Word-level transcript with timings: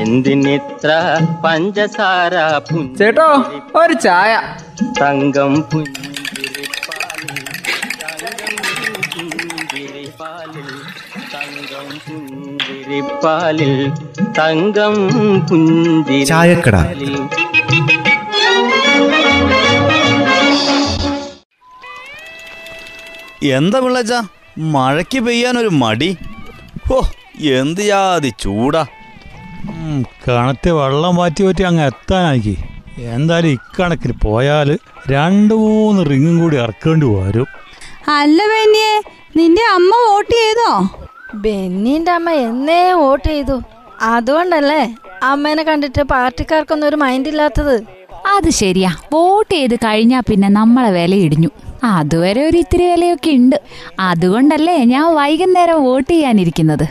എന്തിനിത്ര 0.00 0.90
പഞ്ചസാര 1.44 2.34
ചേട്ടോ 2.98 3.28
ഒരു 3.80 3.94
ചായ. 4.06 4.32
തങ്കം 5.00 5.54
പുഞ്ചിരിപ്പാലിൽ 5.70 7.40
തങ്കം 11.34 11.88
പുഞ്ചിരിപ്പാലിൽ 12.06 13.74
തങ്കം 14.38 14.96
പുഞ്ചിരി 15.48 16.24
ചായക്കട. 16.24 16.76
എന്താ 23.56 23.78
പിള്ളച്ച? 23.80 24.14
മഴയ്ക്ക് 24.72 25.20
പെയ്യാനൊരു 25.26 25.70
മടി. 25.82 26.08
ഓ 26.92 26.96
എന്ത് 27.58 27.80
ജാതി 27.80 28.30
ചൂടാ. 28.40 28.82
കിണറ്റ് 30.24 30.70
വെള്ളം 30.70 31.16
മാറ്റി 31.16 31.42
പറ്റി 31.44 31.62
അങ്ങ് 31.62 31.84
എത്താനാക്കി 31.90 32.56
എന്തായാലും 33.14 33.50
ഇക്കണക്കിന് 33.56 34.14
പോയാൽ 34.22 34.68
രണ്ട് 35.10 35.54
മൂന്ന് 35.54 36.10
റിങ്ങും 36.10 36.36
കൂടി 36.40 36.56
ഇറക്കേണ്ടി 36.56 37.06
വരും. 37.06 37.46
അല്ല 38.18 38.38
ബെന്നിയെ 38.52 38.94
നിന്റെ 39.36 39.64
അമ്മ 39.76 39.92
വോട്ട് 40.06 40.34
ചെയ്തോ? 40.40 40.70
ബെന്നിന്റെ 41.44 42.12
അമ്മ 42.12 42.30
എന്നേ 42.30 42.82
വോട്ട് 42.92 43.28
ചെയ്തു. 43.28 43.56
അതുകൊണ്ടല്ലേ 44.14 44.82
അമ്മേനെ 45.22 45.62
കണ്ടിട്ട് 45.62 46.02
പാർട്ടിക്കാർക്കൊന്നും 46.02 46.88
ഒരു 46.88 46.96
മൈൻഡ് 46.96 47.28
ഇല്ലാത്തത്? 47.28 47.76
അത് 48.36 48.50
ശരിയാ. 48.50 48.90
വോട്ട് 49.12 49.52
ചെയ്ത് 49.54 49.74
കഴിഞ്ഞാ 49.84 50.20
പിന്നെ 50.28 50.48
നമ്മളെ 50.48 50.90
വില 50.90 51.14
ഇടിഞ്ഞു. 51.26 51.50
അതുവരെ 51.84 52.40
ഒരു 52.48 52.56
ഇത്തിരി 52.56 52.86
വിലയൊക്കെ 52.92 53.30
ഉണ്ട്. 53.30 53.56
അതുകൊണ്ടല്ലേ 54.00 54.76
ഞാൻ 54.94 55.14
വൈകുന്നേരം 55.14 55.84
വോട്ട് 55.84 56.10
ചെയ്യാനിരിക്കുന്നത്. 56.10 56.86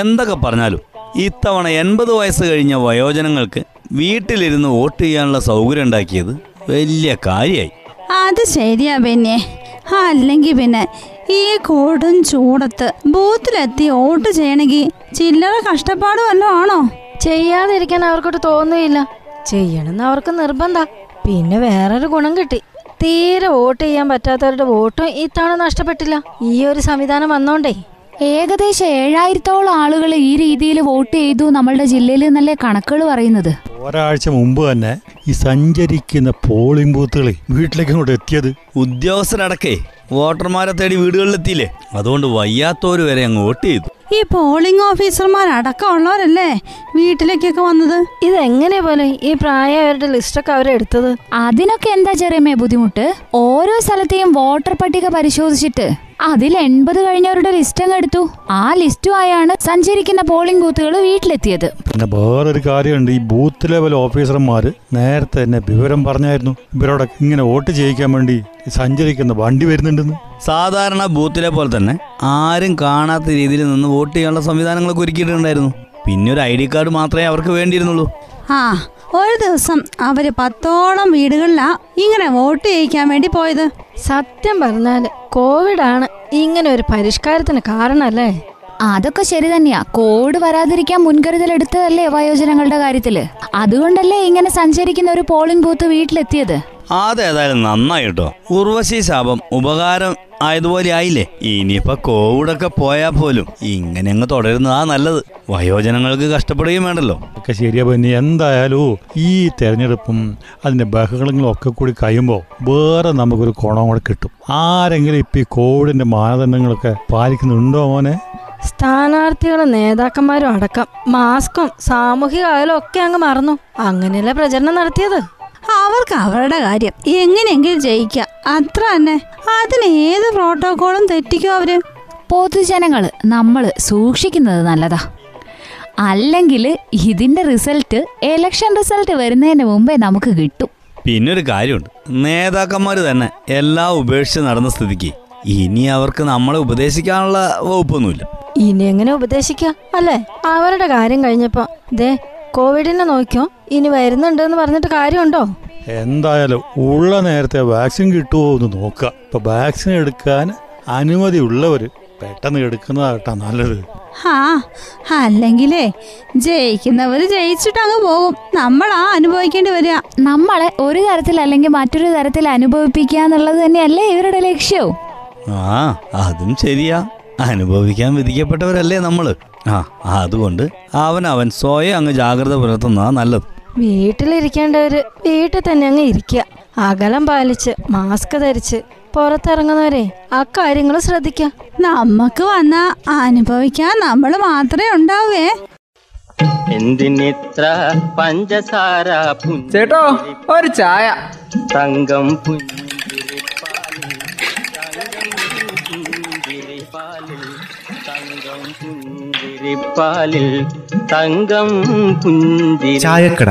എന്തൊക്കെ 0.00 0.34
പറഞ്ഞാലും 0.34 0.80
ഇത്തവണ 1.16 1.68
എൺപത് 1.68 2.12
വയസ്സ് 2.12 2.44
കഴിഞ്ഞ 2.44 2.74
വയോജനങ്ങൾക്ക് 2.74 3.62
വീട്ടിലിരുന്ന് 3.92 4.68
വോട്ട് 4.68 5.02
ചെയ്യാനുള്ള 5.02 5.38
സൗകര്യം 5.38 5.82
ഉണ്ടാക്കിയത് 5.82 6.32
വലിയ 6.70 7.16
കാര്യമായി 7.26 7.70
അത് 8.10 8.48
ശരിയാ 8.48 8.96
പിന്നെ 8.96 9.36
അല്ലെങ്കിൽ 9.98 10.56
പിന്നെ 10.56 10.88
ഈ 11.30 11.56
കൊടും 11.56 12.22
ചൂടത്ത് 12.22 12.92
ബൂത്തിലെത്തി 13.06 13.88
വോട്ട് 13.88 14.30
ചെയ്യണമെങ്കിൽ 14.30 14.90
ചില്ലറ 15.14 15.72
കഷ്ടപ്പാട് 15.72 16.20
വല്ലതും 16.20 16.60
ആണോ? 16.60 16.88
ചെയ്യാതിരിക്കാൻ 17.20 18.04
അവർക്കൊട്ട് 18.04 18.38
തോന്നുകയില്ല. 18.44 19.06
ചെയ്യണമെന്ന് 19.46 20.04
അവർക്ക് 20.04 20.38
നിർബന്ധ. 20.38 20.78
പിന്നെ 21.26 21.58
വേറൊരു 21.58 22.06
ഗുണം 22.06 22.38
കിട്ടി. 22.38 22.60
തീരെ 23.02 23.48
വോട്ട് 23.48 23.84
ചെയ്യാൻ 23.84 24.08
പറ്റാത്തവരുടെ 24.08 24.64
വോട്ടും 24.64 25.06
ഇത്തവണ 25.06 25.54
നഷ്ടപ്പെട്ടില്ല. 25.54 26.22
ഈ 26.42 26.64
ഒരു 26.64 26.80
സംവിധാനം 26.80 27.28
വന്നോണ്ടേ. 27.28 27.74
ഏകദേശം 28.22 28.86
ഏഴായിരത്തോളം 28.86 29.74
ആളുകൾ 29.74 30.14
ഈ 30.14 30.36
രീതിയിൽ 30.36 30.80
വോട്ട് 30.80 31.16
ചെയ്തു 31.16 31.44
നമ്മളുടെ 31.44 31.84
ജില്ലയിൽ 31.84 32.24
എന്നല്ലേ 32.24 32.56
കണക്കുകൾ 32.64 33.08
പറയുന്നത്? 33.08 33.54
ഒരാഴ്ച 33.78 34.28
മുമ്പ് 34.28 34.72
തന്നെ 34.72 34.98
ഈ 35.28 35.32
സഞ്ചരിക്കുന്ന 35.32 36.30
പോളിംഗ് 36.30 36.94
ബൂത്തുകൾ 36.94 37.34
വീട്ടിലേക്ക് 37.50 37.90
ഇങ്ങോട്ട് 37.90 38.12
എത്തിയത് 38.12 38.54
ഉദ്യോഗസ്ഥരടക്കേ 38.76 39.76
വോട്ടർമാരെ 40.12 40.72
തേടി 40.72 40.96
വീടുകളിലെത്തിയില്ലേ? 40.96 41.70
അതുകൊണ്ട് 41.94 42.26
വയ്യാത്തവര് 42.26 43.02
വരെ 43.02 43.24
അങ്ങ് 43.24 43.42
വോട്ട് 43.42 43.66
ചെയ്തു. 43.66 43.88
ഈ 44.14 44.20
പോളിംഗ് 44.34 44.82
ഓഫീസർമാരടക്കം 44.88 45.90
ഉള്ളവരല്ലേ 45.94 46.48
വീട്ടിലേക്കൊക്കെ 46.96 47.62
വന്നത്? 47.68 47.98
ഇതെങ്ങനെ 48.26 48.78
പോലെ? 48.86 49.06
ഈ 49.28 49.30
പ്രായമായവരുടെ 49.42 50.08
ലിസ്റ്റൊക്കെ 50.14 50.52
അവരെടുത്തത് 50.56 51.10
അതിനൊക്കെ 51.44 51.88
എന്താ 51.96 52.12
ചെറിയമ്മേ 52.22 52.54
ബുദ്ധിമുട്ട്? 52.62 53.06
ഓരോ 53.44 53.76
സ്ഥലത്തെയും 53.86 54.32
വോട്ടർ 54.38 54.74
പട്ടിക 54.82 55.08
പരിശോധിച്ചിട്ട് 55.16 55.86
അതിൽ 56.30 56.52
എൺപത് 56.66 56.98
കഴിഞ്ഞവരുടെ 57.06 57.50
ലിസ്റ്റ് 57.56 57.84
അങ്ങ് 57.84 57.96
എടുത്തു. 58.00 58.20
ആ 58.50 58.64
ലിസ്റ്റുമായാണ് 58.80 59.54
സഞ്ചരിക്കുന്ന 59.68 60.22
പോളിംഗ് 60.30 60.62
ബൂത്തുകൾ 60.64 60.94
വീട്ടിലെത്തിയത്. 61.08 61.68
പിന്നെ 61.88 62.06
വേറൊരു 62.16 62.60
കാര്യമുണ്ട്. 62.68 63.10
ഈ 63.16 63.20
ബൂത്ത് 63.32 63.72
ലെവൽ 63.72 63.94
ഓഫീസർമാർ 64.04 64.64
നേരത്തെ 64.98 65.38
തന്നെ 65.44 65.60
വിവരം 65.70 66.00
പറഞ്ഞായിരുന്നു. 66.08 66.54
ഇവരോടൊക്കെ 66.76 67.18
ഇങ്ങനെ 67.24 67.44
വോട്ട് 67.50 67.70
ചെയ്യിക്കാൻ 67.80 68.12
വേണ്ടി 68.16 68.36
സഞ്ചരിക്കുന്ന 68.70 69.32
വണ്ടി 69.32 69.66
വരുന്നുണ്ടെന്ന്. 69.66 70.14
സാധാരണ 70.46 71.06
ബൂത്തിലെ 71.06 71.48
പോലെ 71.48 71.76
തന്നെ 71.76 71.98
ആരും 72.22 72.76
കാണാത്ത 72.80 73.28
രീതിയിൽ 73.28 73.68
നിന്ന് 73.68 73.88
വോട്ട് 73.88 74.16
ചെയ്യാനുള്ള 74.16 74.40
സംവിധാനങ്ങളൊക്കെ 74.40 75.02
ഒരുക്കിയിട്ടുണ്ടായിരുന്നു. 75.02 75.72
പിന്നെ 76.06 76.32
ഒരു 76.32 76.40
ഐ 76.40 76.56
ഡി 76.56 76.70
കാർഡ് 76.74 76.88
മാത്രമേ 76.88 77.24
അവർക്ക് 77.24 77.48
വേണ്ടിയിരുന്നുള്ളൂ. 77.48 78.06
ആ 78.50 78.88
ഒരു 79.14 79.34
ദിവസം 79.44 79.78
അവർ 80.00 80.32
പത്തോളം 80.38 81.10
വീടുകളിലാ 81.10 81.76
ഇങ്ങനെ 81.98 82.28
വോട്ട് 82.28 82.68
ചെയ്യിക്കാൻ 82.68 83.08
വേണ്ടി 83.08 83.28
പോയത്. 83.28 83.70
സത്യം 84.06 84.60
പറഞ്ഞാൽ 84.60 85.04
ആണ് 85.80 86.06
ഇങ്ങനെ 86.32 86.70
ഒരു 86.70 86.82
പരിഷ്കാരത്തിന് 86.92 87.60
കാരണല്ലേ? 87.68 88.42
അതൊക്കെ 88.82 89.22
ശരി 89.22 89.48
തന്നെയാ. 89.56 89.84
കോവിഡ് 89.90 90.38
വരാതിരിക്കാൻ 90.38 91.00
മുൻകരുതൽ 91.04 91.52
എടുത്തതല്ലേ 91.52 92.06
വയോജനങ്ങളുടെ 92.06 92.78
കാര്യത്തിൽ. 92.78 93.16
അതുകൊണ്ടല്ലേ 93.54 94.22
ഇങ്ങനെ 94.22 94.50
സഞ്ചരിക്കുന്ന 94.50 95.10
ഒരു 95.10 95.24
പോളിംഗ് 95.30 95.64
ബൂത്ത് 95.64 95.86
വീട്ടിലെത്തിയത്. 95.86 96.73
അതേതായാലും 96.90 97.62
നന്നായി 97.62 98.04
കേട്ടോ 98.04 98.32
ഉർവശി 98.50 99.00
ശാപം 99.00 99.40
ഉപകാരം 99.52 100.16
ആയതുപോലെ 100.42 100.90
ആയില്ലേ? 100.90 101.26
ഇനിയിപ്പോ 101.42 101.94
കോവിഡൊക്കെ 101.94 102.70
പോയാ 102.80 103.08
പോലും 103.08 103.46
ഇങ്ങനെ 103.62 104.10
അങ്ങ് 104.10 104.26
തുടരുന്നതാ 104.30 104.84
നല്ലത്. 104.84 105.24
വയോജനങ്ങൾക്ക് 105.50 106.22
കഷ്ടപ്പെടുകയും 106.22 106.84
വേണ്ടല്ലോ. 106.84 107.28
ഒക്കെ 107.36 107.52
ശരിയാ 107.52 107.84
പിന്നെ. 107.84 108.08
എന്തായാലും 108.08 108.98
ഈ 109.16 109.48
തെരഞ്ഞെടുപ്പും 109.48 110.38
അതിന്റെ 110.64 110.84
ബഹളങ്ങളും 110.84 111.50
ഒക്കെ 111.50 111.70
കൂടി 111.70 111.94
കഴിയുമ്പോൾ 112.02 112.40
വേറെ 112.62 113.12
നമുക്കൊരു 113.12 113.50
കോണം 113.50 113.86
കൂടെ 113.86 114.00
കിട്ടും. 114.08 114.30
ആരെങ്കിലും 114.50 115.16
ഇപ്പൊ 115.16 115.38
ഈ 115.38 115.44
കോവിഡിന്റെ 115.48 116.04
മാനദണ്ഡങ്ങളൊക്കെ 116.04 116.96
പാലിക്കുന്നുണ്ടോ 117.12 117.86
മോനെ? 117.86 118.18
സ്ഥാനാർത്ഥികളും 118.64 119.70
നേതാക്കന്മാരും 119.70 120.54
അടക്കം 120.54 120.86
മാസ്കും 121.08 121.70
സാമൂഹിക 121.80 122.42
അകലും 122.42 122.78
ഒക്കെ 122.78 123.00
അങ്ങ് 123.00 123.18
മറന്നു. 123.18 123.58
അങ്ങനെയല്ലേ 123.78 124.32
പ്രചരണം 124.32 124.74
നടത്തിയത്? 124.74 125.43
അവർക്ക് 125.70 126.14
അവരുടെ 126.14 126.58
കാര്യം. 126.58 126.92
എങ്ങനെയെങ്കിലും 127.06 127.80
ജയിക്കാം. 127.80 128.26
അത്ര 128.46 128.80
തന്നെ. 128.96 129.20
അതിന് 129.34 129.94
ഏത് 129.94 130.34
പ്രോട്ടോകോളും 130.34 131.06
തെറ്റിക്കും 131.06 131.54
അവർ? 131.54 131.82
പൊതുജനങ്ങൾ 132.30 133.10
നമ്മൾ 133.26 133.72
സൂക്ഷിക്കുന്നത് 133.78 134.62
നല്ലതാ. 134.62 134.98
അല്ലെങ്കിൽ 135.98 136.78
ഇതിന്റെ 136.92 137.42
റിസൾട്ട് 137.42 138.06
ഇലക്ഷൻ 138.22 138.76
റിസൾട്ട് 138.76 139.12
വരുന്നതിന് 139.12 139.64
മുമ്പേ 139.64 139.96
നമുക്ക് 139.96 140.30
കിട്ടും. 140.30 140.68
പിന്നെ 141.04 141.32
ഒരു 141.32 141.40
കാര്യമുണ്ട്. 141.40 141.90
നേതാക്കന്മാർ 142.10 142.96
തന്നെ 142.96 143.30
എല്ലാം 143.48 143.92
ഉപേക്ഷിച്ച് 143.92 144.40
നടന്ന 144.40 144.68
സ്ഥിതിക്ക് 144.68 145.12
ഇനി 145.46 145.80
അവർക്ക് 145.80 146.22
നമ്മളെ 146.22 146.58
ഉപദേശിക്കാനുള്ള 146.58 147.58
വകുപ്പൊന്നുമില്ല. 147.62 148.28
ഇനി 148.56 148.84
എങ്ങനെ 148.84 149.12
ഉപദേശിക്കാം? 149.12 149.74
അല്ലേ? 149.96 150.24
അവരുടെ 150.46 150.86
കാര്യം 150.86 151.24
കഴിഞ്ഞപ്പോ 151.24 151.66
ദേ 151.92 152.18
കോവിഡിനെ 152.54 153.04
നോക്കിയോ? 153.04 153.44
ഇനി 153.70 153.88
വരുന്നുണ്ട് 153.88 154.42
എന്ന് 154.42 154.56
പറഞ്ഞിട്ട് 154.56 154.86
കാര്യമുണ്ടോ? 154.86 155.42
എന്തായാലും 155.88 156.62
ഉള്ള 156.76 157.20
നേരത്തെ 157.20 157.60
വാക്സിൻ 157.60 158.12
കിട്ടുമോ 158.12 158.44
എന്ന് 158.56 158.68
നോക്കുക. 158.76 159.08
ഇപ്പൊ 159.08 159.38
വാക്സിൻ 159.50 159.92
എടുക്കാൻ 159.92 160.46
അനുമതി 160.88 161.38
ഉള്ളവര് 161.38 161.88
പെട്ടെന്ന് 162.22 162.60
എടുക്കുന്നതാട്ടാ 162.60 163.34
നല്ലത്. 163.34 163.78
ആ 164.26 164.34
അല്ലെങ്കിലേ 165.18 165.84
ജയിക്കുന്നവര് 166.36 167.24
ജയിച്ചിട്ട് 167.26 167.78
അങ്ങ് 167.78 167.98
പോകും. 168.08 168.34
നമ്മളാ 168.54 169.00
അനുഭവിക്കേണ്ടി 169.14 169.70
വരിക. 169.70 169.96
നമ്മളെ 170.20 170.68
ഒരു 170.80 171.00
തരത്തിൽ 171.00 171.40
അല്ലെങ്കിൽ 171.40 171.68
മറ്റൊരു 171.68 172.08
തരത്തിൽ 172.08 172.48
അനുഭവിപ്പിക്കുക 172.48 173.18
എന്നുള്ളത് 173.18 173.58
തന്നെയല്ലേ 173.64 174.04
ഇവരുടെ 174.12 174.40
ലക്ഷ്യവും 174.40 174.94
ആ 175.50 175.96
അതും 176.14 176.56
ശരിയാ. 176.60 176.98
അനുഭവിക്കാൻ 177.40 178.14
വിധിക്കപ്പെട്ടവരല്ലേ 178.14 178.98
നമ്മൾ. 178.98 179.26
ആ 179.66 179.84
അതുകൊണ്ട് 180.04 180.68
അവൻ 180.94 181.26
അവൻ 181.26 181.50
സ്വയം 181.50 181.96
അങ്ങ് 181.96 182.12
ജാഗ്രത 182.12 182.54
പുലർത്തുന്നതാ 182.54 183.10
നല്ലത്. 183.10 183.42
വീട്ടിലിരിക്കേണ്ടവര് 183.78 185.02
വീട്ടിൽ 185.26 185.62
തന്നെ 185.70 185.86
അങ്ങ് 185.86 186.02
ഇരിക്കുക. 186.02 186.44
അകലം 186.78 187.26
പാലിച്ച് 187.26 187.70
മാസ്ക് 187.90 188.36
ധരിച്ച് 188.38 188.82
പുറത്തിറങ്ങുന്നവരെ 189.14 190.26
ആ 190.32 190.42
കാര്യങ്ങൾ 190.42 190.98
ശ്രദ്ധിക്കുക. 190.98 191.50
നമുക്ക് 191.80 192.44
വന്ന 192.44 192.94
അനുഭവിക്കാൻ 193.08 194.00
നമ്മൾ 194.00 194.36
മാത്രമേ 194.36 194.94
ഉണ്ടാവേ. 194.94 195.46
എന്തിനിത്ര 196.74 197.64
പഞ്ചസാര 198.18 199.08
ചേട്ടോ 199.72 200.02
ഒരു 200.48 200.66
ചായ. 200.66 201.16
തങ്കം 201.74 202.36
പുഞ്ചിരിപ്പാലിൽ 202.36 204.08
തങ്കം 204.76 205.30
പുഞ്ചിരിപ്പാലിൽ 205.90 207.42
തങ്കം 208.06 208.62
പുഞ്ചിരിപ്പാലിൽ 208.80 209.22
തങ്കം 209.23 209.23
ചായക്കട. 212.98 213.50